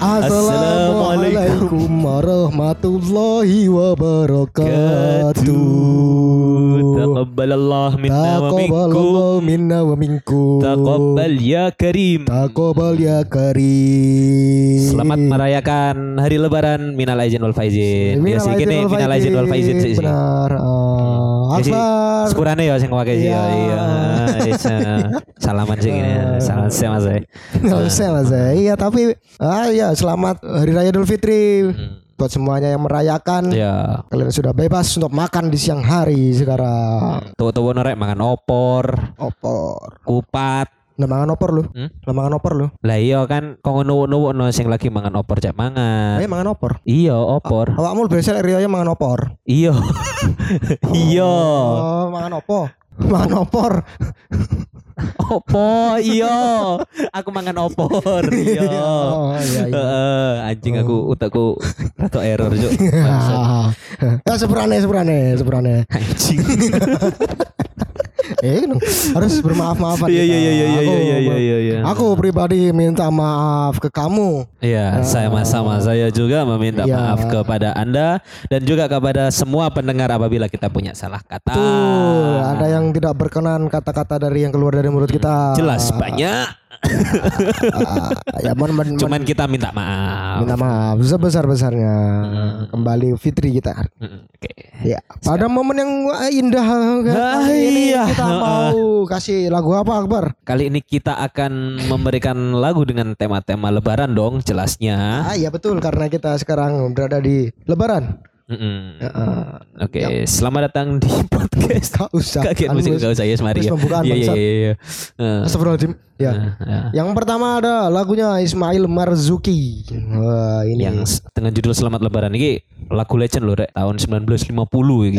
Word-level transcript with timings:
Assalamualaikum 0.00 1.92
warahmatullahi 2.00 3.68
wabarakatuh. 3.68 5.36
Taqabbalallah 6.96 8.00
minna 8.00 8.40
wa 8.40 8.48
minkum. 8.56 8.80
Taqabbalallahu 8.80 9.44
minna 9.44 9.84
wa 9.84 9.92
minkum. 10.00 10.64
Taqabbal 10.64 11.36
ya 11.36 11.68
karim. 11.76 12.24
Taqabbal 12.24 12.96
ya 12.96 13.28
karim. 13.28 14.88
Selamat 14.88 15.20
merayakan 15.20 16.16
hari 16.16 16.40
lebaran 16.40 16.96
minal 16.96 17.20
aizin 17.20 17.44
wal 17.44 17.52
faizin. 17.52 18.24
Ya 18.24 18.40
sih 18.40 18.56
gini 18.56 18.88
minal 18.88 19.12
aizin 19.12 19.36
wal 19.36 19.52
faizin. 19.52 19.84
Benar. 19.84 20.48
Uh, 20.56 21.29
Ya 21.52 21.62
sih, 21.62 21.72
Akbar. 21.72 22.24
Sepurane 22.28 22.62
ya 22.62 22.74
sing 22.76 22.88
pakai 22.88 23.14
sih. 23.16 23.26
Iya. 23.26 23.40
ya, 23.40 23.50
Iya. 23.50 23.82
Eh, 24.40 25.04
Salaman 25.36 25.76
sih 25.78 25.90
gini. 25.90 26.10
Salam 26.38 26.68
saya 26.68 26.88
Mas. 26.90 27.06
eh. 27.06 27.22
Nggak 27.56 27.80
usah 27.86 28.08
lah 28.10 28.24
saya. 28.24 28.50
Iya 28.52 28.74
tapi 28.74 29.12
ah 29.36 29.68
ya 29.68 29.92
selamat 29.92 30.40
Hari 30.40 30.72
Raya 30.72 30.90
Idul 30.90 31.04
Fitri 31.04 31.70
buat 32.16 32.28
semuanya 32.28 32.68
yang 32.68 32.82
merayakan. 32.82 33.52
Ya. 33.52 34.04
Kalian 34.08 34.28
sudah 34.28 34.52
bebas 34.52 34.92
untuk 34.92 35.08
makan 35.08 35.48
di 35.48 35.56
siang 35.56 35.80
hari 35.80 36.32
sekarang. 36.32 37.32
Tuwa-tuwa 37.34 37.72
norek 37.74 37.96
mangan 37.96 38.20
opor, 38.26 39.16
Opor. 39.16 40.00
kupat. 40.02 40.79
Mangan 41.06 41.36
opor 41.36 41.50
lu. 41.54 41.62
Hmm? 41.70 41.88
Mangan 42.04 42.36
opor 42.36 42.52
lu. 42.56 42.66
Lah 42.82 42.98
iya 42.98 43.22
kan 43.28 43.56
kok 43.62 43.72
nuwuk-nuwuk 43.86 44.32
no 44.34 44.50
sing 44.50 44.66
lagi 44.66 44.90
mangan 44.90 45.16
opor 45.20 45.38
cek 45.38 45.54
mangan. 45.54 46.18
Ayo 46.18 46.28
mangan 46.28 46.52
opor. 46.52 46.80
Iya, 46.84 47.16
opor. 47.16 47.76
Awakmu 47.76 48.10
biasa 48.10 48.36
lek 48.36 48.44
riyo 48.48 48.68
mangan 48.68 48.92
opor. 48.96 49.38
Iya. 49.46 49.72
Iya. 50.92 51.24
Oh, 51.24 52.12
mangan 52.12 52.44
opo? 52.44 52.68
Mangan 53.00 53.46
opor. 53.46 53.72
Opo 55.30 55.96
iya. 56.02 56.76
Aku 57.14 57.28
mangan 57.32 57.56
opor. 57.64 58.24
Iya. 58.36 58.68
Oh, 58.68 59.32
iya 59.38 59.62
iya. 59.68 59.72
Heeh, 59.72 60.32
anjing 60.52 60.74
aku 60.80 61.12
utakku 61.12 61.56
rada 61.96 62.20
error 62.24 62.52
juk. 62.52 62.72
Ya 64.26 64.34
seberane 64.40 64.76
seberane 64.80 65.38
seberane. 65.38 65.74
Anjing. 65.88 66.40
Eh 68.38 68.62
harus 69.10 69.34
bermaaf-maafan. 69.38 70.06
Iya 70.06 70.22
iya 70.22 70.38
iya 70.38 70.52
iya 70.52 70.66
iya 70.66 70.80
iya 70.80 71.16
iya 71.18 71.36
iya 71.36 71.58
iya. 71.58 71.78
Aku 71.84 72.14
pribadi 72.14 72.70
minta 72.70 73.06
maaf 73.08 73.76
ke 73.76 73.88
kamu. 73.88 74.46
Iya, 74.60 75.02
saya 75.02 75.26
sama 75.42 75.78
saya 75.78 76.08
juga 76.08 76.46
meminta 76.46 76.84
Iya. 76.84 76.94
maaf 76.94 77.20
kepada 77.26 77.74
Anda 77.74 78.22
dan 78.46 78.60
juga 78.62 78.86
kepada 78.86 79.28
semua 79.30 79.66
pendengar 79.68 80.08
apabila 80.10 80.46
kita 80.46 80.68
punya 80.68 80.92
salah 80.92 81.20
kata. 81.20 81.52
Tuh, 81.52 82.38
ada 82.46 82.66
yang 82.68 82.90
tidak 82.90 83.14
berkenan 83.14 83.66
kata-kata 83.66 84.20
dari 84.20 84.42
yang 84.42 84.52
keluar 84.52 84.72
dari 84.72 84.88
mulut 84.88 85.08
kita. 85.08 85.54
Jelas 85.54 85.90
banyak. 85.90 86.60
Ya 88.40 88.56
mohon 88.56 88.72
mohon- 88.72 88.96
Cuman 88.96 89.20
kita 89.20 89.44
minta 89.44 89.68
maaf. 89.70 90.40
minta 90.40 90.56
maaf 90.56 90.96
sebesar-besarnya. 90.98 91.94
Kembali 92.70 93.12
Fitri 93.16 93.52
kita. 93.52 93.84
Oke. 94.00 94.52
Ya, 94.90 94.98
pada 95.22 95.46
momen 95.46 95.78
yang 95.78 95.92
indah 96.34 96.66
Ah, 96.66 97.46
kali 97.46 97.70
ini 97.70 97.82
iya. 97.94 98.10
kita 98.10 98.26
mau 98.42 99.06
kasih 99.06 99.46
lagu 99.46 99.70
apa 99.78 100.02
Akbar? 100.02 100.34
Kali 100.42 100.66
ini 100.66 100.82
kita 100.82 101.14
akan 101.30 101.78
memberikan 101.86 102.34
lagu 102.58 102.82
dengan 102.82 103.14
tema-tema 103.14 103.70
lebaran 103.70 104.10
dong 104.10 104.42
jelasnya. 104.42 105.30
Ah 105.30 105.38
iya 105.38 105.46
betul 105.46 105.78
karena 105.78 106.10
kita 106.10 106.34
sekarang 106.42 106.90
berada 106.90 107.22
di 107.22 107.54
Lebaran. 107.70 108.18
Mm-mm. 108.50 108.98
Heeh. 108.98 109.38
Oke, 109.78 110.00
selamat 110.26 110.60
datang 110.66 110.98
di 110.98 111.06
podcast. 111.30 111.94
Gak 111.94 112.10
usah. 112.10 112.42
Kaget 112.42 112.66
Anu, 112.66 112.82
musik 112.82 112.98
gak 112.98 113.14
usah 113.14 113.24
ya 113.24 113.36
Mari 113.38 113.58
wis 113.58 113.66
ya. 113.66 113.72
pembukaan, 113.72 114.02
Iya 114.02 114.14
iya 114.16 114.32
iya 114.34 114.72
Astagfirullahaladzim. 115.46 115.92
Ya. 116.18 116.32
eh, 116.34 116.52
eh. 116.60 116.84
Yang 116.92 117.08
pertama 117.14 117.62
ada 117.62 117.86
lagunya 117.86 118.34
Ismail 118.36 118.84
Marzuki. 118.84 119.86
Wah, 120.10 120.66
ini 120.66 120.82
Yang 120.82 121.22
dengan 121.30 121.54
judul 121.54 121.72
Selamat 121.72 122.02
Lebaran 122.02 122.34
ini 122.34 122.58
lagu 122.90 123.14
legend 123.14 123.46
loh 123.46 123.54
rek 123.54 123.70
tahun 123.70 123.96
1950 123.96 125.08
ini. 125.08 125.18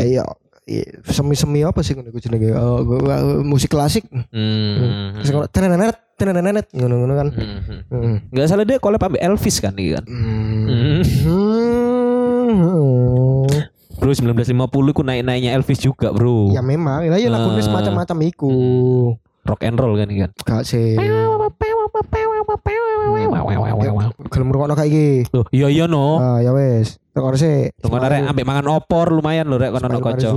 iya 0.61 0.85
semi-semi 1.03 1.65
apa 1.65 1.81
sih 1.81 1.97
ngono 1.97 2.13
iku 2.13 2.21
jenenge? 2.21 2.53
Gua- 2.53 3.41
musik 3.41 3.71
klasik. 3.71 4.05
Hmm. 4.11 5.17
Sing 5.19 5.33
ngono, 5.33 5.47
tenenenet 5.47 5.97
tenenenet 6.15 6.69
ngono-ngono 6.69 7.13
kan. 7.17 7.27
Hmm. 7.33 7.59
Hmm. 7.89 8.15
Gak 8.29 8.45
salah 8.45 8.61
dia 8.61 8.77
collab 8.77 9.01
sama 9.01 9.17
Elvis 9.17 9.57
kan 9.57 9.73
ini 9.73 9.97
kan. 9.97 10.05
Hmm. 10.05 10.69
Hmm. 10.69 11.01
Hmm. 14.01 14.09
Bro 14.09 14.17
1950 14.17 14.97
ku 14.97 15.01
naik-naiknya 15.05 15.53
Elvis 15.53 15.77
juga 15.77 16.09
bro. 16.09 16.49
Ya 16.49 16.65
memang, 16.65 17.05
lah 17.05 17.21
ya 17.21 17.29
lagunya 17.29 17.61
Ah. 17.61 17.65
semacam-macam 17.69 18.17
iku. 18.25 18.53
Rock 19.45 19.61
and 19.65 19.77
roll 19.77 19.93
kan 19.93 20.09
kan. 20.09 20.31
Gak 20.41 20.63
sih. 20.65 20.97
Gelem 24.31 24.47
ngrungokno 24.49 24.73
kayak 24.73 24.89
iki. 24.89 25.07
Loh, 25.33 25.45
iya 25.53 25.67
iya 25.69 25.85
no. 25.85 26.17
Ah 26.17 26.37
ya 26.41 26.53
wes. 26.53 26.97
Tekor 27.11 27.35
sih. 27.35 27.69
Tunggu 27.77 27.99
rek 27.99 28.25
ambek 28.25 28.45
mangan 28.45 28.69
opor 28.71 29.11
lumayan 29.11 29.49
lho 29.49 29.57
rek 29.59 29.73
kono 29.73 29.99
kanca. 29.99 30.29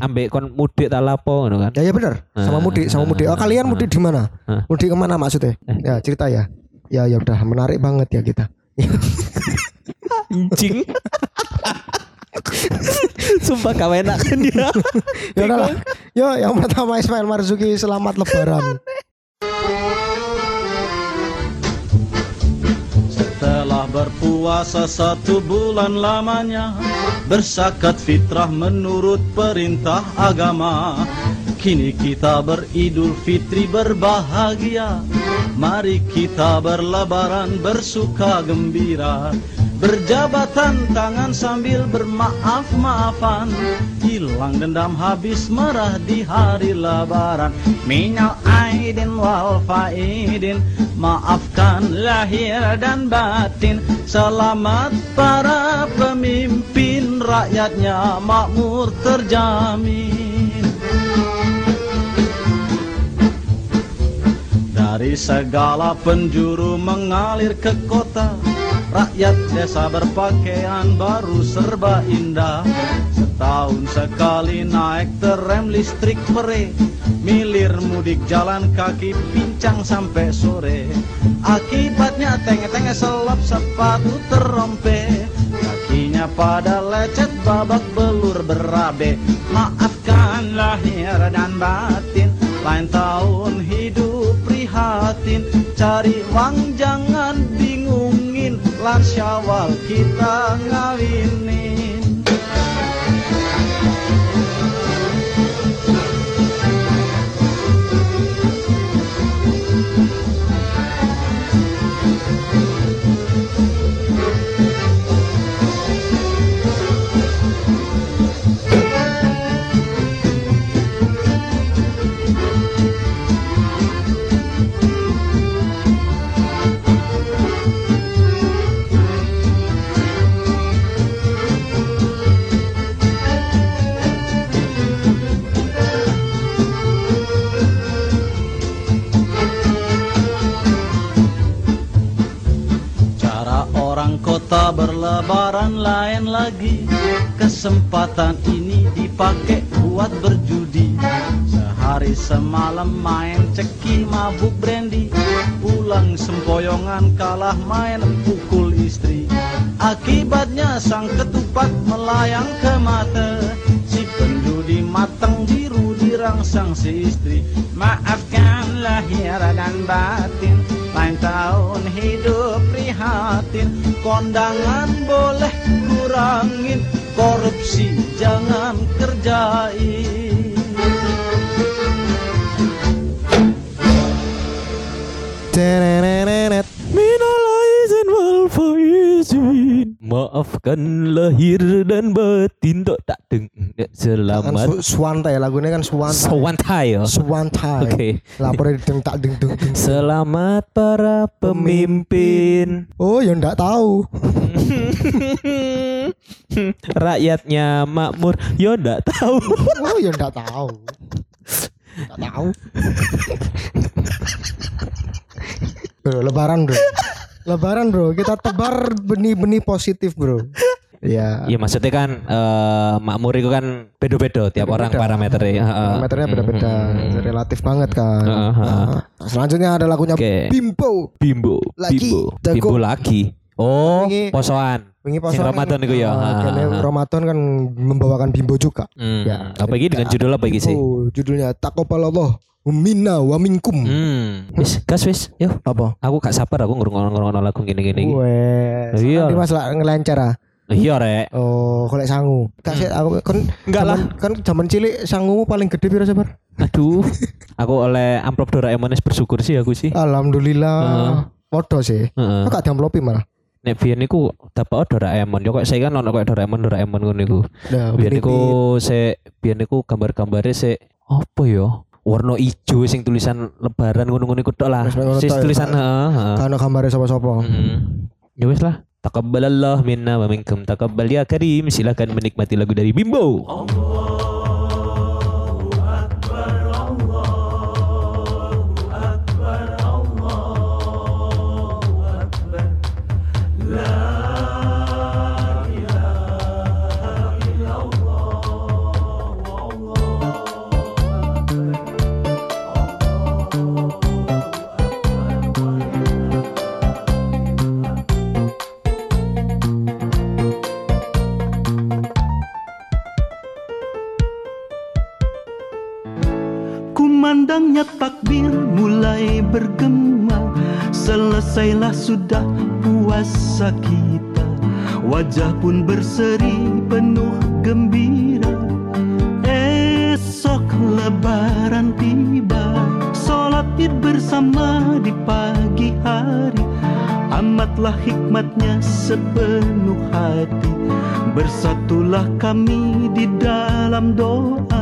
Ambek 0.00 0.26
kon 0.30 0.52
mudik 0.54 0.88
ta 0.88 1.00
lapo 1.00 1.48
ngono 1.48 1.68
kan. 1.68 1.70
Ya 1.76 1.82
ya 1.88 1.92
benar. 1.92 2.28
Sama 2.36 2.60
Ah, 2.60 2.62
mudik, 2.62 2.86
sama 2.88 3.04
mudik. 3.04 3.26
Oh 3.28 3.36
kalian 3.36 3.66
mudik 3.66 3.88
di 3.90 3.98
mana? 4.00 4.28
Ah. 4.48 4.64
Mudik 4.68 4.88
ke 4.92 4.96
mana 4.96 5.16
maksudnya? 5.16 5.56
Ya 5.84 6.00
cerita 6.00 6.28
ya. 6.28 6.48
Ya 6.92 7.08
ya 7.08 7.16
udah 7.20 7.40
menarik 7.44 7.80
banget 7.80 8.08
ya 8.12 8.20
kita. 8.24 8.48
Anjing. 10.32 10.84
Sumpah 13.46 13.72
kau 13.74 13.92
enak 13.92 14.18
kan 14.22 14.38
dia. 14.38 14.68
Ya 15.36 15.42
udah 15.48 15.58
lah. 15.58 15.74
Yo 16.12 16.28
yang 16.36 16.54
pertama 16.58 17.00
Ismail 17.00 17.26
Marzuki 17.26 17.72
selamat 17.78 18.20
lebaran. 18.20 18.82
Setelah 23.42 23.90
berpuasa 23.90 24.86
satu 24.86 25.42
bulan 25.42 25.98
lamanya 25.98 26.78
Bersakat 27.26 27.98
fitrah 27.98 28.46
menurut 28.46 29.18
perintah 29.34 30.06
agama 30.14 31.02
Kini 31.58 31.90
kita 31.90 32.38
beridul 32.38 33.18
fitri 33.26 33.66
berbahagia 33.66 35.02
Mari 35.58 35.98
kita 36.14 36.62
berlebaran 36.62 37.58
bersuka 37.58 38.46
gembira 38.46 39.34
Berjabatan 39.82 40.94
tangan 40.94 41.34
sambil 41.34 41.82
bermaaf-maafan. 41.90 43.50
Hilang 43.98 44.62
dendam 44.62 44.94
habis 44.94 45.50
merah 45.50 45.98
di 46.06 46.22
hari 46.22 46.70
lebaran. 46.70 47.50
Minal 47.82 48.38
aidin 48.46 49.18
wal 49.18 49.58
faidin 49.66 50.62
Maafkan 50.94 51.98
lahir 51.98 52.62
dan 52.78 53.10
batin. 53.10 53.82
Selamat 54.06 54.94
para 55.18 55.90
pemimpin 55.98 57.18
Rakyatnya 57.18 58.22
makmur 58.22 58.94
terjamin. 59.02 60.62
Dari 64.70 65.18
segala 65.18 65.98
penjuru 65.98 66.78
mengalir 66.78 67.58
ke 67.58 67.74
kota 67.90 68.51
Rakyat 68.92 69.56
desa 69.56 69.88
berpakaian 69.88 71.00
baru 71.00 71.40
serba 71.40 72.04
indah. 72.04 72.60
Setahun 73.16 73.88
sekali 73.88 74.68
naik 74.68 75.08
terem 75.16 75.72
listrik 75.72 76.20
pere 76.36 76.76
Milir 77.24 77.72
mudik 77.80 78.20
jalan 78.28 78.68
kaki 78.76 79.16
pincang 79.32 79.80
sampai 79.80 80.28
sore. 80.28 80.92
Akibatnya 81.40 82.36
tenge-tenge 82.44 82.92
selap 82.92 83.40
sepatu 83.40 84.12
terompe. 84.28 85.24
Kakinya 85.56 86.28
pada 86.36 86.84
lecet 86.84 87.32
babak 87.46 87.80
belur 87.96 88.44
berabe. 88.44 89.16
Maafkan 89.54 90.52
lahir 90.52 91.16
dan 91.32 91.56
batin 91.56 92.28
Lain 92.62 92.86
tahun 92.90 93.58
hidup 93.66 94.38
prihatin. 94.46 95.46
Cari 95.74 96.22
uang 96.30 96.78
jangan 96.78 97.38
bingungin 97.58 98.58
Lan 98.82 98.98
syawal 98.98 99.70
kita 99.86 100.58
ngawinin 100.66 101.91
lebaran 144.90 145.78
lain 145.78 146.26
lagi. 146.26 146.88
Kesempatan 147.38 148.34
ini 148.50 148.88
dipakai 148.96 149.62
buat 149.78 150.10
berjudi. 150.18 150.98
Sehari 151.46 152.16
semalam 152.16 152.90
main 152.90 153.38
ceki 153.54 154.08
mabuk 154.08 154.50
brandy. 154.58 155.12
Pulang 155.60 156.18
sempoyongan 156.18 157.14
kalah 157.14 157.54
main 157.68 158.02
pukul 158.26 158.72
istri. 158.74 159.28
Akibatnya 159.78 160.80
sang 160.82 161.06
ketupat 161.12 161.70
melayang 161.86 162.48
ke 162.64 162.74
mata. 162.80 163.38
Si 163.86 164.08
penjudi 164.18 164.80
matang 164.82 165.44
biru 165.44 165.94
dirangsang 166.00 166.72
si 166.72 167.12
istri. 167.12 167.44
Maafkan 167.76 168.80
lahir 168.80 169.38
dan 169.54 169.84
batin 169.84 170.71
Lain 170.92 171.16
tahun 171.18 171.82
hidup 171.96 172.60
prihatin 172.72 173.68
Kondangan 174.04 174.88
boleh 175.08 175.54
kurangin 175.88 176.80
Korupsi 177.12 177.92
jangan 178.16 178.76
kerjain. 179.00 180.52
Maafkan 190.12 191.12
lahir 191.16 191.88
dan 191.88 192.12
batin 192.12 192.84
Tok 192.84 193.00
tak 193.08 193.16
deng 193.32 193.48
Ya, 193.72 193.88
Kan 193.88 193.96
Selamat 193.96 194.66
su- 194.68 194.84
Swantai 194.84 195.40
lagunya 195.40 195.72
kan 195.72 195.80
Swantai. 195.80 196.20
Sawantai 196.20 196.86
ya 196.92 197.02
Swantai. 197.02 197.82
Oke. 197.88 198.08
Lapornya 198.36 198.76
deng 198.78 199.00
tak 199.00 199.16
deng 199.18 199.34
deng. 199.36 199.56
Selamat 199.72 200.68
para 200.70 201.24
pemimpin 201.32 202.84
Oh, 202.94 203.18
ya 203.18 203.32
ndak 203.32 203.56
tahu. 203.56 204.04
Rakyatnya 206.94 207.88
makmur 207.88 208.36
Yo 208.54 208.76
ndak 208.76 209.08
tahu 209.08 209.40
Oh, 209.82 209.96
ya 209.96 210.12
ndak 210.12 210.36
tahu. 210.36 210.68
Ndak 211.92 212.18
tahu. 212.18 212.46
bro, 216.02 216.18
lebaran, 216.20 216.64
Bro. 216.64 216.76
Lebaran, 217.44 217.86
Bro. 217.88 218.12
Kita 218.12 218.34
tebar 218.34 218.92
benih-benih 218.96 219.60
positif, 219.60 220.12
Bro. 220.12 220.48
Ya. 221.02 221.42
Iya 221.50 221.58
maksudnya 221.58 221.90
kan 221.90 222.10
eh, 222.22 222.94
makmur 223.02 223.34
itu 223.34 223.50
kan 223.50 223.90
beda-beda 223.98 224.54
tiap 224.54 224.70
orang 224.70 224.94
parameternya. 224.94 225.62
Heeh. 225.66 225.88
Parameternya 225.98 226.26
beda-beda, 226.30 226.72
relatif 227.26 227.58
banget 227.58 227.90
kan. 227.90 228.22
Heeh, 228.22 228.52
heeh. 228.54 228.86
Nah, 229.18 229.26
selanjutnya 229.26 229.74
ada 229.74 229.90
lagunya 229.90 230.14
Oke. 230.14 230.46
Bimbo. 230.46 231.10
Bimbo, 231.18 231.58
Lagi. 231.74 231.98
Bimbo. 231.98 232.22
Bimbo 232.38 232.76
lagi. 232.78 233.34
Oh, 233.58 234.06
Wingi- 234.06 234.30
posoan. 234.30 234.94
Wingi 235.02 235.18
Sing 235.34 235.42
Ramadan 235.42 235.82
iku 235.82 235.98
ya. 235.98 236.14
Ah, 236.14 236.46
ha. 236.46 236.78
Ramadan 236.78 237.22
kan 237.26 237.38
membawakan 237.74 238.30
Bimbo 238.30 238.54
juga. 238.54 238.86
Hmm. 238.94 239.26
Ya, 239.26 239.50
apa 239.58 239.74
ini 239.74 239.90
dengan 239.90 240.06
judul 240.06 240.30
apa 240.30 240.46
ini 240.46 240.62
sih? 240.62 240.78
Judulnya 241.10 241.50
Takobalallah 241.58 242.38
minna 242.70 243.18
wa 243.18 243.34
minkum. 243.42 243.74
Hmm. 243.82 244.54
Wis, 244.54 244.78
gas 244.86 245.02
wis. 245.02 245.34
Yo, 245.42 245.50
Apa? 245.66 245.98
aku 245.98 246.22
gak 246.22 246.30
sabar 246.38 246.62
aku 246.62 246.78
ngurung-ngurung 246.78 247.34
lagu 247.42 247.66
gini-gini. 247.66 248.14
Wes. 248.14 249.02
Iya. 249.02 249.26
Nanti 249.26 249.34
Mas 249.34 249.50
lah 249.50 249.74
ngelancar 249.74 250.18
ah. 250.22 250.34
Iya, 250.74 250.94
Rek. 250.96 251.26
Oh, 251.30 251.86
golek 251.86 252.04
sangu. 252.04 252.48
Kasih 252.58 252.88
aku 252.88 253.20
kan. 253.20 253.38
Enggak 253.64 253.84
lah. 253.84 253.98
zaman- 253.98 254.16
Kan 254.16 254.32
zaman 254.42 254.66
cilik 254.66 254.94
sangumu 255.02 255.44
paling 255.44 255.68
gede 255.68 255.86
piro 255.86 256.02
sabar? 256.02 256.36
Aduh. 256.58 257.04
aku 257.54 257.74
oleh 257.80 258.18
amplop 258.18 258.50
Doraemon 258.50 258.90
wis 258.90 259.00
bersyukur 259.00 259.40
sih 259.40 259.54
aku 259.54 259.72
sih. 259.72 259.90
Alhamdulillah. 259.90 260.78
Heeh. 260.82 261.12
Podo 261.48 261.80
sih. 261.80 262.08
Heeh. 262.08 262.42
Kok 262.42 262.50
gak 262.50 262.64
diamplopi 262.64 262.98
malah. 262.98 263.24
Nek 263.62 263.78
biyen 263.78 263.98
niku 263.98 264.34
dapat 264.50 264.88
Doraemon. 264.88 265.40
Yo 265.40 265.52
kok 265.52 265.64
saya 265.64 265.86
kan 265.86 265.94
ono 265.94 266.10
kok 266.10 266.26
Doraemon 266.26 266.60
Doraemon 266.60 267.00
ngono 267.00 267.14
niku. 267.14 267.38
Nah, 267.70 267.94
Biyen 267.94 268.12
niku 268.12 268.36
se 268.78 269.16
biyen 269.38 269.56
niku 269.56 269.82
gambar-gambare 269.82 270.50
se 270.50 270.76
apa 271.04 271.42
ya? 271.44 271.68
Warna 272.02 272.34
ijo 272.34 272.82
sing 272.84 273.06
tulisan 273.06 273.54
lebaran 273.56 274.10
ngono-ngono 274.10 274.42
iku 274.42 274.50
tok 274.50 274.66
lah. 274.66 274.90
Sis 275.16 275.30
ya, 275.30 275.38
tulisan 275.38 275.70
heeh. 275.70 276.08
heeh. 276.10 276.36
Kan 276.36 276.50
gambarnya 276.50 276.90
sapa-sapa. 276.90 277.46
Hmm. 277.46 278.10
Ya 278.34 278.50
wis 278.50 278.58
lah. 278.58 278.82
Takabbalallah 279.02 279.82
minna 279.82 280.14
wa 280.14 280.30
minkum 280.30 280.62
takabbal 280.62 281.10
ya 281.10 281.26
karim. 281.26 281.66
Silakan 281.66 282.14
menikmati 282.14 282.54
lagu 282.54 282.70
dari 282.70 282.94
Bimbo. 282.94 283.42
Kumandangnya 317.72 317.96
takbir 317.96 318.52
mulai 318.76 319.40
bergema. 319.40 320.52
Selesailah 320.92 321.96
sudah 321.96 322.44
puasa 322.84 323.72
kita. 323.80 324.44
Wajah 325.00 325.56
pun 325.64 325.88
berseri 325.88 326.68
penuh 326.92 327.32
gembira. 327.64 328.52
Esok 329.48 330.68
lebaran 331.00 331.96
tiba. 331.96 332.76
Sholat 333.16 333.64
id 333.80 334.04
bersama 334.04 335.00
di 335.00 335.16
pagi 335.24 335.96
hari. 336.04 336.60
Amatlah 337.32 337.96
hikmatnya 338.04 338.84
sepenuh 338.84 339.96
hati. 340.12 340.76
Bersatulah 341.32 342.28
kami 342.36 343.08
di 343.16 343.24
dalam 343.40 344.12
doa 344.12 344.81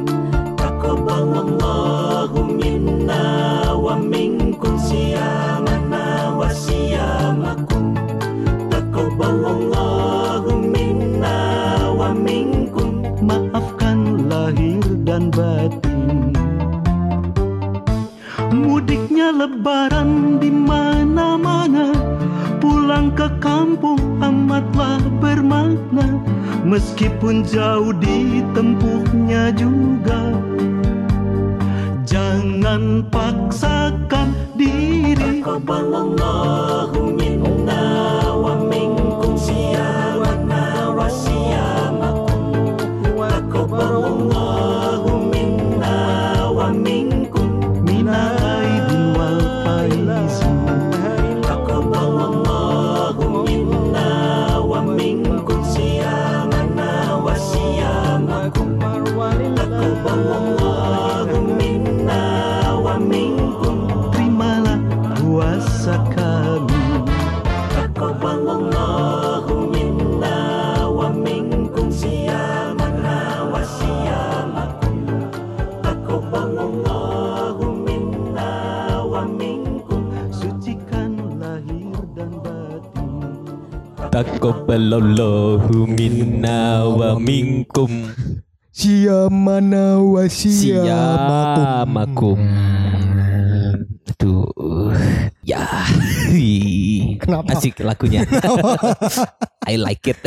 lebaran 19.41 20.37
di 20.37 20.53
mana-mana 20.53 21.89
Pulang 22.61 23.09
ke 23.17 23.25
kampung 23.41 23.97
amatlah 24.21 25.01
bermakna. 25.17 26.21
Meskipun 26.61 27.41
jauh 27.41 27.89
ditempuhnya 27.97 29.49
juga 29.57 30.37
Jangan 32.05 33.09
paksakan 33.09 34.37
diri. 34.53 35.41
Taqabbalallahu 35.41 37.17
minna 37.17 37.81
wa 38.37 38.61
minkum 38.61 39.33
siyamana 39.39 40.93
wa 40.93 41.09
siyamakum. 41.09 42.77
Taqabbalallahu 43.17 45.09
minna 45.33 45.97
wa 46.51 46.69
minkum. 46.69 47.47
Minal 47.81 48.50
Taqabbalallahu 84.11 85.87
minna 85.87 86.83
wa 86.83 87.15
minkum. 87.15 88.11
Siyamana 88.75 90.03
wa 90.03 90.27
Siyamakum 90.27 91.55
Aduh. 94.21 94.91
Ya. 95.47 95.63
Kenapa? 97.23 97.55
Asik 97.55 97.79
lagunya. 97.87 98.27
I 99.65 99.79
like 99.79 100.03
it. 100.11 100.19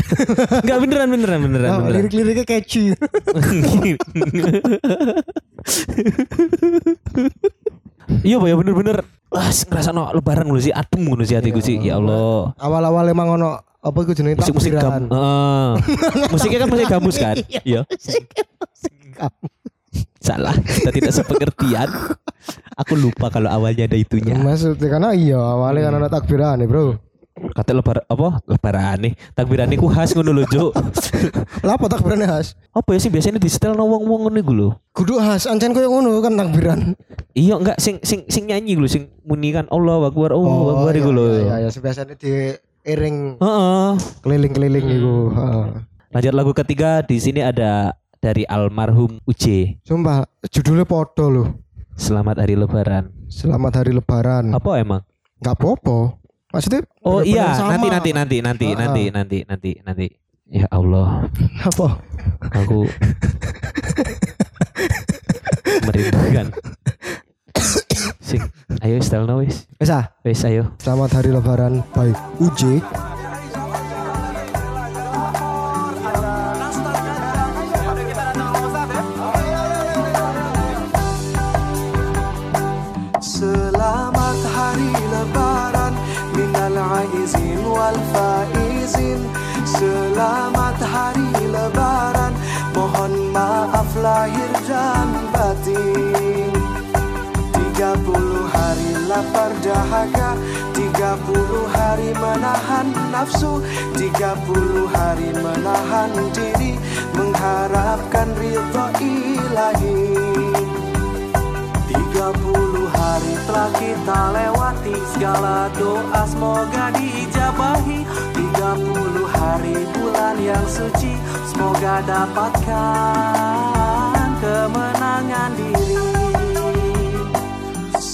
Enggak 0.64 0.78
beneran 0.80 1.08
beneran 1.12 1.38
beneran 1.44 1.70
beneran. 1.78 2.08
Lirik-liriknya 2.08 2.44
catchy. 2.48 2.96
Iya 8.24 8.36
Pak 8.40 8.48
ya 8.48 8.56
bener-bener. 8.58 8.96
Wah 9.32 9.50
ngerasa 9.50 9.90
no 9.90 10.10
lebaran 10.14 10.46
dulu 10.46 10.60
sih 10.60 10.74
Adem 10.74 11.06
dulu 11.06 11.24
sih 11.24 11.38
hatiku 11.38 11.62
sih. 11.62 11.78
Ya 11.80 11.96
Allah. 12.02 12.52
Awal-awal 12.58 13.12
emang 13.14 13.38
ono 13.38 13.73
apa 13.84 13.98
iku 14.00 14.12
jenenge 14.16 14.40
Musik-musik 14.40 14.72
gam 14.72 14.80
takbiran. 14.80 15.02
Heeh. 15.12 15.70
Musiknya 16.32 16.58
kan 16.64 16.68
musik 16.72 16.86
gambus 16.88 17.16
kan 17.20 17.36
Iya 17.68 17.80
Salah 20.24 20.56
Kita 20.56 20.88
tidak 20.88 21.12
sepengertian 21.12 21.88
Aku 22.80 22.96
lupa 22.96 23.28
kalau 23.28 23.52
awalnya 23.52 23.84
ada 23.84 23.94
itunya 24.00 24.34
Maksudnya 24.40 24.88
karena 24.88 25.12
iya 25.12 25.36
awalnya 25.36 25.92
kan 25.92 25.94
ada 26.00 26.08
takbiran 26.08 26.56
nih 26.58 26.68
bro. 26.68 26.96
Kata 27.34 27.74
lebar 27.74 28.06
apa? 28.06 28.38
Lebaran 28.46 29.10
nih. 29.10 29.12
Takbiran 29.34 29.66
ku 29.74 29.90
khas 29.90 30.14
ngono 30.14 30.30
lho. 30.38 30.70
Lah 31.66 31.74
apa 31.74 31.90
takbirannya 31.90 32.30
khas? 32.30 32.54
apa 32.70 32.88
ya 32.94 32.98
sih 33.02 33.10
biasanya 33.10 33.42
di 33.42 33.50
setel 33.50 33.74
no 33.74 33.90
wong-wong 33.90 34.30
ngono 34.30 34.38
iku 34.38 34.52
lho. 34.54 34.68
Kudu 34.94 35.18
khas 35.18 35.50
ancen 35.50 35.74
koyo 35.74 35.90
ngono 35.90 36.22
kan 36.22 36.38
takbiran. 36.38 36.94
Iya 37.34 37.58
enggak 37.58 37.82
sing 37.82 37.98
sing 38.06 38.22
sing 38.30 38.46
nyanyi 38.46 38.78
lho 38.78 38.86
sing 38.86 39.10
muni 39.26 39.50
kan 39.50 39.66
Allah 39.74 40.06
Akbar 40.06 40.30
Allah 40.30 40.78
Akbar 40.78 40.94
iku 40.94 41.10
lho. 41.10 41.26
Iya 41.42 41.66
iya 41.66 41.68
biasanya 41.74 42.14
di 42.14 42.54
iring 42.84 43.40
Heeh. 43.40 43.90
keliling-keliling 44.20 44.86
iku, 44.92 45.16
heeh. 45.32 45.64
Lanjut 46.12 46.32
lagu 46.32 46.52
ketiga 46.54 47.02
di 47.02 47.18
sini 47.18 47.40
ada 47.40 47.96
dari 48.20 48.44
almarhum 48.46 49.18
Uj. 49.24 49.74
Sumpah 49.82 50.28
judulnya 50.46 50.84
podo 50.84 51.26
loh. 51.26 51.48
Selamat 51.96 52.38
hari 52.38 52.54
lebaran. 52.54 53.10
Selamat 53.26 53.82
hari 53.82 53.90
lebaran. 53.90 54.50
Apa 54.50 54.78
emang? 54.78 55.02
Enggak 55.40 55.54
apa-apa. 55.58 55.98
Maksudnya 56.54 56.86
Oh 57.02 57.18
bener-bener 57.18 57.34
iya, 57.34 57.46
sama. 57.52 57.70
nanti 57.74 57.88
nanti 57.90 58.10
nanti 58.14 58.36
nanti 58.38 58.66
Ah, 58.68 58.78
nanti 58.78 59.02
nanti 59.10 59.38
nanti 59.42 59.70
nanti. 59.82 60.06
Ya 60.44 60.68
Allah, 60.70 61.24
apa? 61.64 62.04
aku 62.52 62.84
merindukan. 65.88 66.46
Ayo 68.84 69.00
setel 69.00 69.24
no 69.24 69.40
wis. 69.40 69.64
Wis 69.80 69.88
ah, 69.88 70.12
Wis 70.20 70.44
ayo. 70.44 70.68
selamat 70.76 71.16
hari 71.16 71.32
lebaran 71.32 71.80
by 71.96 72.12
UJ. 72.36 72.84
Selamat 83.24 84.40
hari 84.52 84.92
lebaran 84.92 85.92
Minal 86.36 86.76
aizin 86.76 87.64
wal 87.64 87.96
faizin 88.12 89.24
Selamat 89.64 90.76
hari 90.84 91.32
lebaran 91.48 92.36
Mohon 92.76 93.32
maaf 93.32 93.88
lahir 93.96 94.52
dan 94.68 95.08
batin 95.32 96.53
30 97.74 98.54
hari 98.54 98.90
lapar 99.10 99.50
dahaga 99.58 100.38
30 100.78 101.74
hari 101.74 102.14
menahan 102.14 102.86
nafsu 103.10 103.58
30 103.98 104.94
hari 104.94 105.34
menahan 105.34 106.14
diri 106.30 106.78
Mengharapkan 107.18 108.30
ridho 108.38 108.86
ilahi. 109.02 110.06
30 112.14 112.94
hari 112.94 113.34
telah 113.42 113.70
kita 113.74 114.20
lewati 114.30 114.94
Segala 115.18 115.66
doa 115.74 116.22
semoga 116.30 116.94
diijabahi 116.94 118.06
30 118.38 119.34
hari 119.34 119.82
bulan 119.98 120.38
yang 120.38 120.62
suci 120.70 121.18
Semoga 121.50 122.06
dapatkan 122.06 122.78
kemenangan 124.38 125.58
diri 125.58 126.13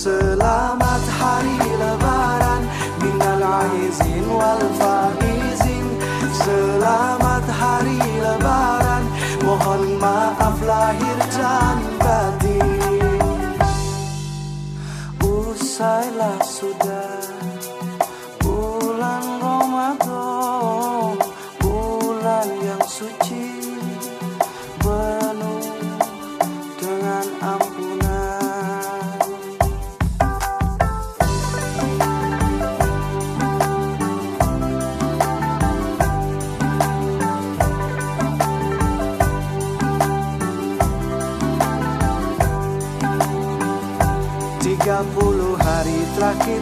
Selamat 0.00 1.04
hari 1.12 1.60
lebaran 1.76 2.64
Minal 3.04 3.44
aizin 3.44 4.24
wal 4.32 4.64
faizin. 4.80 5.84
Selamat 6.32 7.44
hari 7.44 8.00
lebaran 8.00 9.04
Mohon 9.44 10.00
maaf 10.00 10.56
lahir 10.64 11.18
dan 11.36 11.84
batin. 12.00 13.60
Usailah 15.20 16.40
sudah 16.48 17.39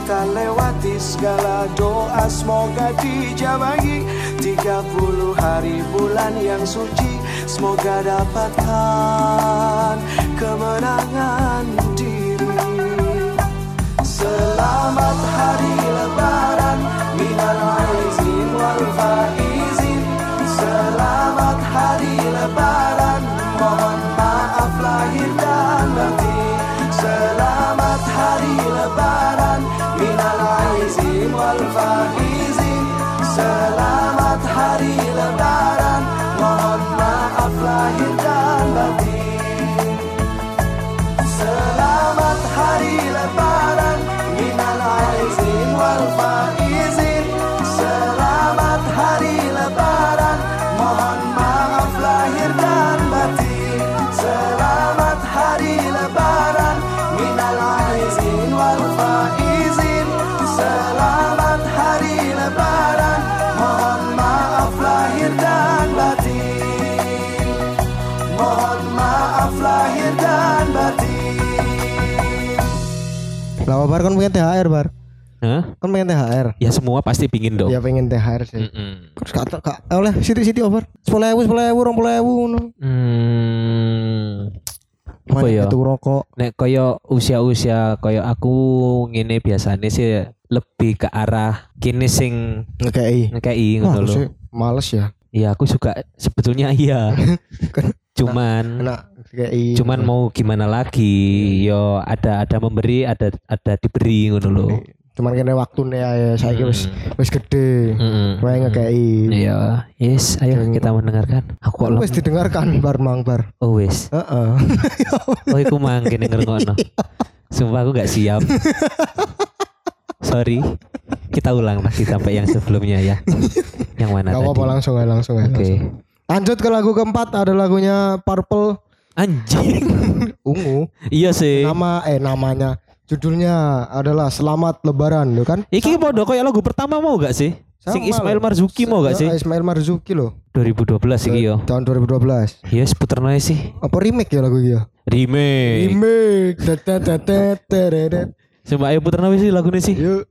kita 0.09 0.25
lewati 0.33 0.97
Segala 0.97 1.69
doa. 1.77 2.25
Semoga 2.33 2.97
dijabahi 2.97 4.09
Tiga 4.41 4.81
puluh 4.97 5.37
hari 5.37 5.85
bulan 5.93 6.33
yang 6.41 6.65
suci. 6.65 7.21
Semoga 7.45 8.01
dapatkan 8.01 10.01
kemenangan 10.41 11.69
diri. 11.93 13.37
Selamat 14.01 15.19
hari 15.37 15.77
lebaran 15.77 16.58
aizin 31.61 32.28
Ya 76.69 76.73
semua 76.77 77.01
pasti 77.01 77.25
pingin 77.33 77.57
dong. 77.57 77.73
Ya 77.73 77.81
pengen 77.81 78.13
THR 78.13 78.45
sih. 78.45 78.61
Mm-mm. 78.69 79.17
Terus 79.17 79.33
kata 79.33 79.57
kak 79.65 79.89
oleh 79.89 80.13
siti-siti 80.21 80.61
over. 80.61 80.85
Sepuluh 81.01 81.33
ewu, 81.33 81.41
sepuluh 81.49 81.65
ewu, 81.65 81.81
rong 81.81 81.97
ewu 81.97 82.31
ngono. 82.45 82.61
Hmm. 82.77 84.53
Apa 85.29 85.49
ya? 85.49 85.65
Itu 85.65 85.81
rokok. 85.81 86.29
Nek 86.37 86.57
koyo 86.57 87.01
usia-usia 87.09 87.97
koyo 88.01 88.21
aku 88.21 88.53
ngene 89.13 89.41
biasanya 89.41 89.89
sih 89.89 90.25
lebih 90.49 91.05
ke 91.05 91.09
arah 91.09 91.73
kini 91.77 92.09
sing 92.09 92.65
Ngekei. 92.81 93.29
ngekei 93.33 93.81
ngono 93.81 94.01
lho. 94.05 94.13
sih 94.13 94.27
males 94.49 94.89
ya. 94.93 95.13
Iya, 95.29 95.53
aku 95.53 95.69
suka 95.69 95.93
sebetulnya 96.17 96.73
iya. 96.73 97.13
Kan- 97.77 97.93
cuman 98.17 98.65
Enak 98.83 99.01
ngekei. 99.29 99.77
cuman 99.77 100.01
mau 100.01 100.33
gimana 100.33 100.65
lagi? 100.65 101.13
Yo 101.69 102.01
ada 102.01 102.41
ada 102.43 102.57
memberi, 102.59 103.05
ada 103.05 103.29
ada 103.45 103.73
diberi 103.77 104.33
ngono 104.33 104.49
lho. 104.49 104.69
Cuman 105.19 105.35
kene 105.35 105.51
waktune 105.51 105.99
ae 105.99 106.39
saiki 106.39 106.63
wis 106.63 106.87
Hmm. 106.87 107.19
wis 107.19 107.27
gede. 107.29 107.99
Mm-mm. 107.99 108.39
Wae 108.39 108.63
ngekei. 108.63 109.27
Iya, 109.35 109.83
yes, 109.99 110.39
ayo 110.39 110.63
kita 110.71 110.95
mendengarkan. 110.95 111.43
Aku 111.59 111.75
kok 111.77 111.99
Wis 111.99 112.15
didengarkan 112.15 112.79
bar 112.79 113.03
mang 113.03 113.27
bar. 113.27 113.51
Oh 113.59 113.75
wis. 113.75 114.07
Heeh. 114.09 114.49
Oh 115.51 115.59
iku 115.59 115.75
mangkin 115.77 116.23
ngrungokno. 116.23 116.79
Sumpah 117.51 117.83
aku 117.83 117.91
gak 117.93 118.07
siap. 118.07 118.45
Sorry. 120.21 120.61
Kita 121.31 121.51
ulang 121.51 121.81
lagi 121.81 122.05
sampai 122.05 122.37
yang 122.37 122.47
sebelumnya 122.47 122.99
ya. 123.01 123.17
Yang 123.97 124.11
mana 124.13 124.29
Gak 124.29 124.35
tadi? 124.35 124.45
apa-apa 124.45 124.65
langsung 124.69 124.95
aja 124.95 125.09
langsung 125.09 125.35
aja. 125.35 125.49
Oke. 125.49 125.57
langsung. 125.57 125.81
Lanjut 126.29 126.59
ke 126.61 126.69
lagu 126.69 126.91
keempat 126.93 127.29
ada 127.33 127.51
lagunya 127.51 127.97
Purple 128.21 128.77
Anjing. 129.15 129.83
Ungu. 130.49 130.87
iya 131.11 131.33
sih. 131.33 131.65
Nama 131.65 132.07
eh 132.07 132.21
namanya 132.21 132.79
judulnya 133.09 133.89
adalah 133.89 134.29
Selamat 134.29 134.85
Lebaran, 134.85 135.33
lo 135.33 135.43
kan? 135.49 135.65
Iki 135.73 135.97
podo 135.97 136.29
kayak 136.29 136.45
lagu 136.45 136.61
pertama 136.61 137.01
mau 137.01 137.17
gak 137.17 137.33
sih? 137.33 137.57
Sing 137.81 138.05
Sama 138.05 138.13
Ismail 138.13 138.37
loh. 138.37 138.45
Marzuki 138.45 138.83
mau 138.85 139.01
gak 139.01 139.17
sih? 139.17 139.27
Eh, 139.33 139.41
Ismail 139.41 139.65
Marzuki 139.65 140.13
loh. 140.13 140.37
2012 140.53 141.01
iki 141.33 141.41
yo. 141.49 141.65
Tahun 141.65 141.89
2012. 141.89 142.61
Yes, 142.69 142.93
puter 142.93 143.25
nae 143.25 143.41
sih. 143.41 143.73
Apa 143.81 143.97
remake 143.97 144.29
ya 144.29 144.45
lagu 144.45 144.61
dia? 144.61 144.85
Remake. 145.09 145.97
Remake. 145.97 146.59
Tetetetetetetet. 146.61 148.37
Coba 148.69 148.93
ayo 148.93 149.01
puter 149.01 149.25
sih 149.41 149.49
lagunya 149.49 149.81
sih. 149.81 149.97
Yuk. 149.97 150.29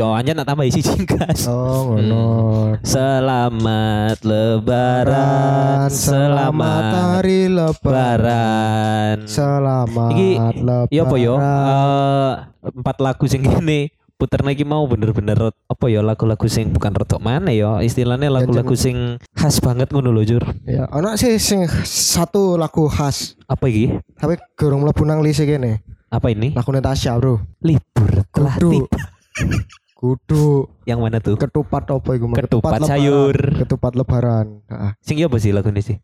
Yo 0.00 0.16
aja 0.16 0.32
nak 0.32 0.48
tambah 0.48 0.64
isi 0.64 0.80
singkas. 0.80 1.44
Oh, 1.44 1.92
ngono. 1.92 2.24
Selamat 2.80 4.16
lebaran, 4.24 5.92
selamat 5.92 5.92
selamat 5.92 6.84
hari 6.88 7.40
lebaran. 7.52 9.16
Selamat 9.28 10.08
Iki 10.16 10.30
lebaran. 10.40 10.88
Iya 10.88 11.04
apa 11.04 11.16
yo? 11.20 11.34
Eh, 11.36 12.32
empat 12.80 12.96
lagu 13.04 13.28
sing 13.28 13.44
gini 13.44 13.92
puter 14.16 14.40
lagi 14.40 14.64
mau 14.64 14.88
bener-bener 14.88 15.52
apa 15.68 15.84
ya 15.92 16.00
lagu-lagu 16.00 16.48
sing 16.48 16.72
bukan 16.72 16.96
rotok 16.96 17.20
mana 17.20 17.52
ya 17.52 17.84
istilahnya 17.84 18.32
lagu-lagu 18.32 18.72
sing 18.72 19.20
khas 19.36 19.60
banget 19.60 19.92
ngono 19.92 20.16
lho 20.16 20.24
Jur. 20.24 20.44
Ya, 20.64 20.88
ana 20.88 21.20
sih 21.20 21.36
sing 21.36 21.68
satu 21.84 22.56
lagu 22.56 22.88
khas. 22.88 23.36
Apa 23.52 23.68
iki? 23.68 24.00
Tapi 24.16 24.40
gorong 24.56 24.80
mlebu 24.80 25.04
nang 25.04 25.20
lise 25.20 25.44
kene. 25.44 25.84
Apa 26.08 26.32
ini? 26.32 26.56
Lagu 26.56 26.72
Natasha, 26.72 27.20
Bro. 27.20 27.44
Libur 27.60 28.24
telah 28.32 28.56
Kudu. 28.56 28.88
tiba. 28.88 29.00
Kudu. 30.00 30.64
Yang 30.88 30.98
mana 31.04 31.20
tuh? 31.20 31.36
Ketupat 31.36 31.84
apa 31.92 32.10
itu? 32.16 32.24
Ketupat, 32.32 32.48
ketupat 32.48 32.80
sayur. 32.88 33.36
Ketupat 33.36 33.92
lebaran. 33.92 34.64
Heeh. 34.72 34.96
Sing 35.04 35.20
iya 35.20 35.28
apa 35.28 35.36
sih 35.36 35.52
lagune 35.52 35.84
sih? 35.84 36.00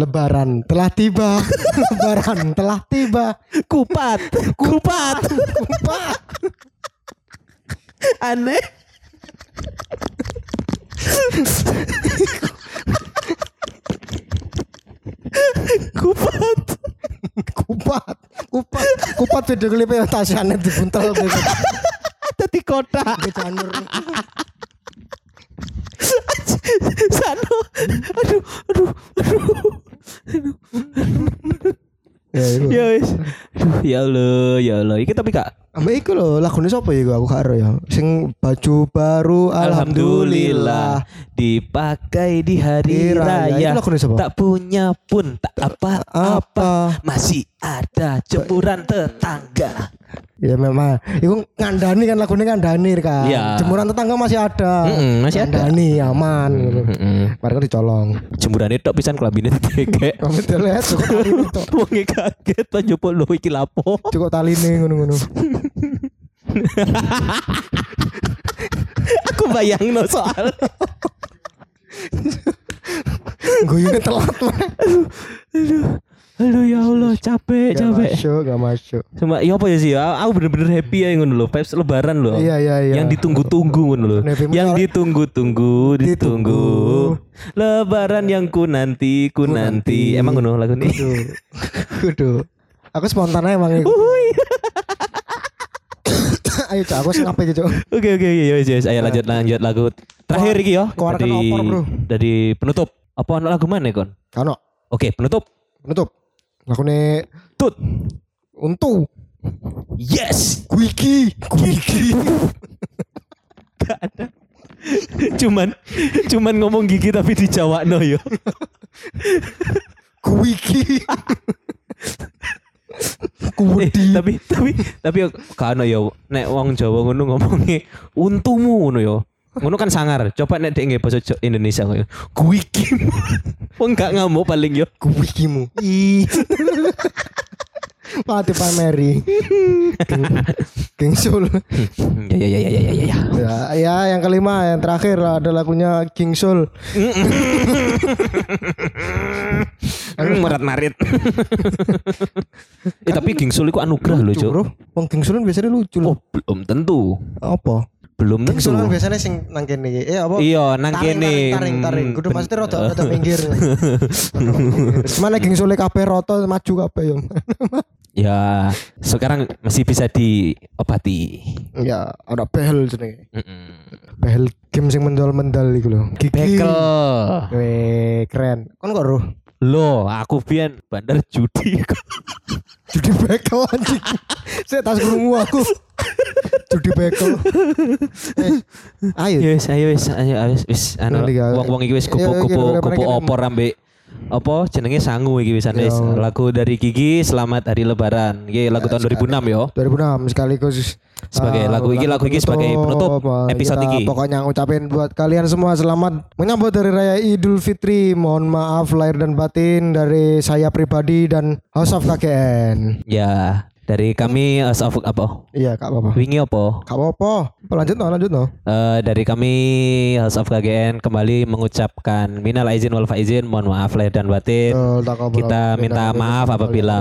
Lebaran 0.00 0.64
telah 0.64 0.88
tiba. 0.88 1.36
lebaran 1.92 2.56
telah 2.56 2.80
tiba. 2.88 3.36
Kupat. 3.68 4.32
Kupat. 4.56 5.28
Kupat. 5.28 6.18
Aneh. 8.32 8.64
kupat 15.98 16.66
kupat 17.52 18.16
kupat 18.48 18.86
kupat 19.18 19.42
video 19.52 19.68
klipnya 19.68 20.06
Tasyana 20.08 20.56
dibuntel 20.56 21.12
gitu 21.12 21.28
Kota. 22.78 23.02
Janur. 23.34 23.68
Sano. 27.10 27.56
Aduh, 28.22 28.42
aduh, 28.70 28.90
aduh. 30.30 30.54
Ya 32.28 32.44
iku. 32.54 32.68
Ya 32.70 32.84
wis. 32.94 33.08
Aduh, 33.56 33.80
ya 33.82 33.98
Allah, 34.04 34.62
ya 34.62 34.74
Allah. 34.84 34.96
Iki 35.02 35.12
tapi 35.16 35.32
Kak, 35.34 35.48
Ambek 35.78 36.02
iku 36.02 36.10
lho 36.18 36.42
lagune 36.42 36.66
sapa 36.66 36.90
ya 36.90 37.06
aku 37.06 37.26
gak 37.26 37.42
ero 37.46 37.54
ya. 37.54 37.70
Sing 37.86 38.34
baju 38.42 38.76
baru 38.90 39.42
alhamdulillah. 39.54 41.06
dipakai 41.38 42.42
di 42.42 42.58
hari 42.58 43.14
Di 43.14 43.18
raya. 43.18 43.74
raya. 43.74 44.14
Tak 44.18 44.34
punya 44.34 44.90
pun 45.06 45.38
tak 45.38 45.54
apa-apa. 45.54 46.42
Apa? 46.42 46.72
Masih 47.06 47.46
ada 47.62 48.18
jemuran 48.26 48.82
tetangga. 48.86 49.94
Ya 50.38 50.54
memang 50.54 51.02
iku 51.18 51.42
ngandani 51.58 52.06
kan 52.06 52.14
lagune 52.14 52.46
ngandani 52.46 52.94
kan. 53.02 53.26
Iya. 53.26 53.58
Jemuran 53.58 53.90
tetangga 53.90 54.14
masih 54.14 54.38
ada. 54.38 54.86
Mm-mm, 54.86 55.26
masih 55.26 55.42
ada. 55.42 55.66
Ngandani 55.66 55.98
aman 55.98 56.50
gitu. 56.54 56.80
Heeh. 56.94 57.22
Mereka 57.42 57.58
dicolong. 57.66 58.08
Jemurane 58.38 58.78
tok 58.78 58.94
pisan 58.94 59.18
kelambine 59.18 59.50
dikek. 59.50 60.22
Kami 60.22 60.38
dilihat 60.46 60.86
cukup 60.86 61.10
tali 61.10 61.30
itu. 61.42 61.62
Wonge 61.74 62.02
kaget 62.06 62.66
to 62.70 62.78
njupuk 62.86 63.18
lho 63.18 63.26
iki 63.34 63.50
lapo. 63.50 63.98
Cukup 64.14 64.30
tali 64.30 64.54
nih 64.54 64.78
ngono-ngono. 64.78 65.18
Aku 69.34 69.50
bayangno 69.50 70.06
soal. 70.06 70.54
Guyune 73.66 73.98
telat 73.98 74.38
mah. 74.38 74.54
Aduh 75.50 75.98
ya 76.38 76.78
Allah 76.80 77.12
capek 77.18 77.74
Gak 77.74 77.80
capek. 77.82 78.10
masuk, 78.14 78.38
gak 78.46 78.58
masuk. 78.58 79.02
Cuma 79.18 79.42
ya 79.42 79.58
apa 79.58 79.66
ya 79.66 79.76
sih? 79.76 79.92
Aku 79.94 80.30
bener-bener 80.38 80.68
happy 80.70 80.98
ya 81.02 81.08
ngono 81.18 81.34
lho. 81.34 81.46
Vibes 81.50 81.74
lebaran 81.74 82.16
lho. 82.22 82.38
Iya 82.38 82.56
iya 82.62 82.76
iya. 82.78 82.94
Yang 83.02 83.18
ditunggu-tunggu 83.18 83.98
ngono. 83.98 84.22
Happy 84.22 84.44
Yang 84.50 84.68
ditunggu-tunggu, 84.78 85.98
ditunggu. 85.98 86.62
Lebaran 87.52 88.24
yang 88.26 88.46
ku 88.46 88.64
nanti, 88.64 89.34
ku 89.34 89.50
nanti. 89.50 90.14
Emang 90.14 90.38
ngono 90.38 90.54
lagu 90.54 90.78
ini? 90.78 90.94
Kudu. 91.98 92.46
Aku 92.94 93.04
spontan 93.06 93.42
aja 93.44 93.58
emang. 93.58 93.74
Ayo 96.68 96.82
cak, 96.84 97.00
aku 97.00 97.10
ngapa 97.14 97.40
gitu. 97.46 97.62
Oke 97.88 98.08
oke 98.18 98.26
oke 98.28 98.44
yes, 98.50 98.66
yes. 98.66 98.84
Ayo 98.84 99.00
lanjut 99.00 99.24
lanjut 99.24 99.60
lagu 99.62 99.88
terakhir 100.26 100.54
iki 100.58 100.76
yo. 100.76 100.84
keluarkan 100.92 101.28
opor, 101.30 101.60
bro. 101.64 101.80
dari 102.04 102.52
penutup. 102.58 102.88
Apa 103.14 103.40
lagu 103.40 103.64
mana 103.64 103.88
kon? 103.88 104.12
Kano, 104.28 104.58
Oke 104.90 105.10
penutup. 105.10 105.46
penutup. 105.80 106.17
Lagune 106.68 107.24
Tut. 107.56 107.74
untu. 108.58 109.06
Yes. 109.96 110.66
Wiki, 110.70 111.32
wiki. 111.56 112.12
Gak 113.82 113.98
ada. 114.02 114.26
cuman 115.40 115.74
cuman 116.30 116.54
ngomong 116.54 116.86
gigi 116.86 117.10
tapi 117.10 117.34
di 117.34 117.50
Jawa 117.50 117.82
no 117.82 117.98
yo. 117.98 118.20
Eh, 122.98 123.54
Kudi. 123.54 124.10
tapi 124.14 124.38
tapi 124.42 124.70
tapi 125.02 125.18
kan 125.54 125.78
yo 125.86 126.10
nek 126.30 126.46
wong 126.50 126.74
Jawa 126.74 127.06
ngono 127.06 127.22
ngomongnya 127.34 127.86
untumu 128.18 128.86
ngono 128.86 128.98
yo. 128.98 129.16
Ngono 129.58 129.76
kan 129.76 129.88
sangar. 129.88 130.30
Coba 130.32 130.58
nek 130.58 130.72
dek 130.72 130.84
nggih 130.86 131.00
basa 131.00 131.18
Indonesia 131.40 131.82
ngono. 131.82 132.04
Kuikimu. 132.32 133.08
Wong 133.80 133.92
gak 133.94 134.14
ngamuk 134.14 134.44
paling 134.44 134.74
yo. 134.74 134.86
Wikimu. 134.98 135.70
Ih. 135.78 136.26
Pati 138.18 138.50
pameri. 138.50 139.20
King 140.96 141.14
Soul. 141.14 141.44
Ya 142.32 142.36
ya 142.40 142.48
ya 142.48 142.58
ya 142.58 142.70
ya 142.70 142.80
ya. 142.80 143.04
ya. 143.04 143.18
Ya, 143.38 143.54
ya, 143.76 143.94
yang 144.10 144.24
kelima, 144.24 144.64
yang 144.66 144.80
terakhir 144.80 145.20
ada 145.20 145.50
lagunya 145.52 146.02
King. 146.10 146.32
Hmm, 150.18 150.42
Merat 150.42 150.58
marit. 150.58 150.94
eh 153.06 153.12
tapi 153.14 153.38
Gingsul 153.38 153.70
iku 153.70 153.78
anugerah 153.78 154.18
lho, 154.18 154.34
Lucu, 154.34 154.50
Cuk. 154.50 154.66
Wong 154.98 155.06
King 155.06 155.22
Soul 155.22 155.38
kan 155.38 155.44
biasanya 155.46 155.70
lucu 155.70 155.98
Oh, 156.02 156.02
loh. 156.02 156.16
belum 156.34 156.58
tentu. 156.66 157.00
Apa? 157.38 157.86
Belum 158.18 158.42
tentu. 158.42 158.74
Kan 158.74 158.90
biasanya 158.90 159.14
sing 159.14 159.46
nang 159.46 159.62
kene. 159.62 160.02
Eh 160.02 160.18
apa? 160.18 160.42
Iya, 160.42 160.74
nang 160.74 160.90
kene. 160.98 161.54
Taring, 161.54 161.54
taring, 161.54 161.76
taring. 161.78 162.08
Kudu 162.18 162.34
pasti 162.34 162.58
rada 162.58 162.78
rada 162.90 163.04
pinggir. 163.06 163.38
Mana 165.22 165.38
King 165.38 165.54
Soul 165.54 165.78
kabeh 165.78 166.02
roto 166.02 166.34
maju 166.42 166.72
kabeh 166.86 167.04
yo. 167.14 167.16
Ya, 168.18 168.74
sekarang 168.98 169.46
masih 169.62 169.86
bisa 169.86 170.10
diobati. 170.10 171.38
Ya, 171.78 172.10
ada 172.26 172.50
behel 172.50 172.90
jenenge. 172.90 173.30
Mm-mm. 173.30 173.78
Behel 174.18 174.50
game 174.74 174.90
sing 174.90 175.06
mendal-mendal 175.06 175.70
iku 175.78 175.86
lho. 175.86 176.02
Bekel. 176.18 176.66
Weh, 177.54 178.26
keren. 178.26 178.74
Kon 178.82 178.90
kok 178.90 179.06
roh? 179.06 179.22
Loh, 179.58 180.06
aku 180.06 180.38
pian 180.38 180.78
bandar 180.86 181.18
judi. 181.26 181.82
Judi 182.94 183.10
bekel 183.26 183.66
anjing. 183.66 184.02
Saya 184.70 184.86
tas 184.86 185.02
krungu 185.02 185.34
aku. 185.34 185.66
Judi 186.70 186.90
bekel. 186.94 187.34
Eh, 188.38 188.62
ayo. 189.18 189.38
Ya 189.42 189.50
wis, 189.58 189.66
ayo 189.66 189.86
wis, 189.90 190.06
ayo 190.14 190.34
wis, 190.54 190.62
wis 190.70 190.82
anu 191.02 191.26
ya. 191.26 191.58
wong-wong 191.58 191.82
iki 191.82 191.90
wis 191.98 192.06
kupu-kupu 192.06 192.78
iya, 192.78 192.80
kupu 192.80 193.02
opor 193.02 193.42
ambek 193.42 193.74
apa 194.30 194.70
jenenge 194.70 195.02
sangu 195.02 195.42
iki 195.42 195.50
wisan 195.58 195.74
wis. 195.74 195.90
Iya. 195.90 196.22
Lagu 196.22 196.54
dari 196.54 196.78
Gigi 196.78 197.26
Selamat 197.26 197.66
Hari 197.66 197.82
Lebaran. 197.82 198.46
Iki 198.46 198.70
lagu 198.70 198.86
tahun 198.86 199.10
2006 199.10 199.42
yo. 199.50 199.62
2006 199.74 200.32
sekaligus 200.38 201.02
Sebagai 201.28 201.66
uh, 201.66 201.72
lagu 201.72 201.90
iki 201.92 202.06
lagu 202.08 202.24
iki 202.24 202.40
sebagai 202.40 202.72
penutup 202.72 203.20
uh, 203.26 203.46
episode 203.52 203.82
kita 203.82 204.00
iki. 204.00 204.08
Pokoknya 204.08 204.46
ngucapin 204.46 204.88
buat 204.88 205.10
kalian 205.12 205.44
semua 205.50 205.76
selamat 205.76 206.32
menyambut 206.40 206.72
dari 206.72 206.90
Raya 206.94 207.16
Idul 207.20 207.60
Fitri. 207.60 208.16
Mohon 208.16 208.48
maaf 208.48 208.94
lahir 208.96 209.20
dan 209.20 209.36
batin 209.36 209.92
dari 209.92 210.40
saya 210.40 210.72
pribadi 210.72 211.28
dan 211.28 211.60
House 211.74 211.92
of 211.92 212.08
KKN. 212.08 213.04
Ya, 213.04 213.68
dari 213.88 214.12
kami 214.12 214.60
House 214.60 214.84
of 214.84 215.00
apa? 215.00 215.48
Iya, 215.56 215.80
Kak 215.80 215.88
apa-apa. 215.88 216.12
Wingi 216.12 216.36
apa? 216.36 216.84
Kak 216.84 216.92
apa-apa. 216.92 217.56
Lanjut 217.72 217.96
no, 217.96 218.06
lanjut 218.12 218.30
no. 218.30 218.44
Eh, 218.68 218.98
dari 219.00 219.24
kami 219.24 219.54
House 220.20 220.36
of 220.36 220.52
KGN 220.52 221.00
kembali 221.00 221.48
mengucapkan 221.48 222.28
minal 222.44 222.68
aizin 222.68 222.92
wal 222.92 223.08
faizin, 223.08 223.48
mohon 223.48 223.72
maaf 223.72 223.96
lahir 223.96 224.12
dan 224.12 224.28
batin. 224.28 224.76
Betul. 224.76 225.40
Kita 225.40 225.80
minta 225.80 226.12
maaf 226.12 226.52
apabila 226.52 227.00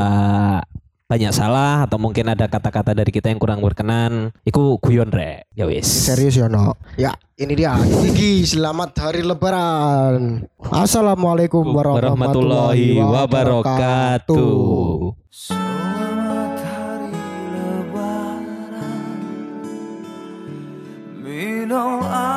banyak 1.08 1.32
salah 1.32 1.88
atau 1.88 1.96
mungkin 1.96 2.28
ada 2.28 2.52
kata-kata 2.52 2.92
dari 2.92 3.16
kita 3.16 3.32
yang 3.32 3.40
kurang 3.40 3.64
berkenan 3.64 4.36
iku 4.44 4.76
guyon 4.76 5.08
re, 5.08 5.48
ya 5.56 5.64
wis. 5.64 5.88
Serius 5.88 6.36
ya 6.36 6.52
no 6.52 6.76
ya 7.00 7.16
ini 7.40 7.56
dia. 7.56 7.80
Gigi 7.80 8.44
selamat 8.44 8.92
hari 9.00 9.24
lebaran. 9.24 10.44
Assalamualaikum 10.68 11.64
warahmatullahi, 11.64 13.00
warahmatullahi 13.00 13.00
wabarakatuh, 13.00 14.36
lebaran. 15.32 15.56
Minum 21.24 22.04
air. 22.04 22.37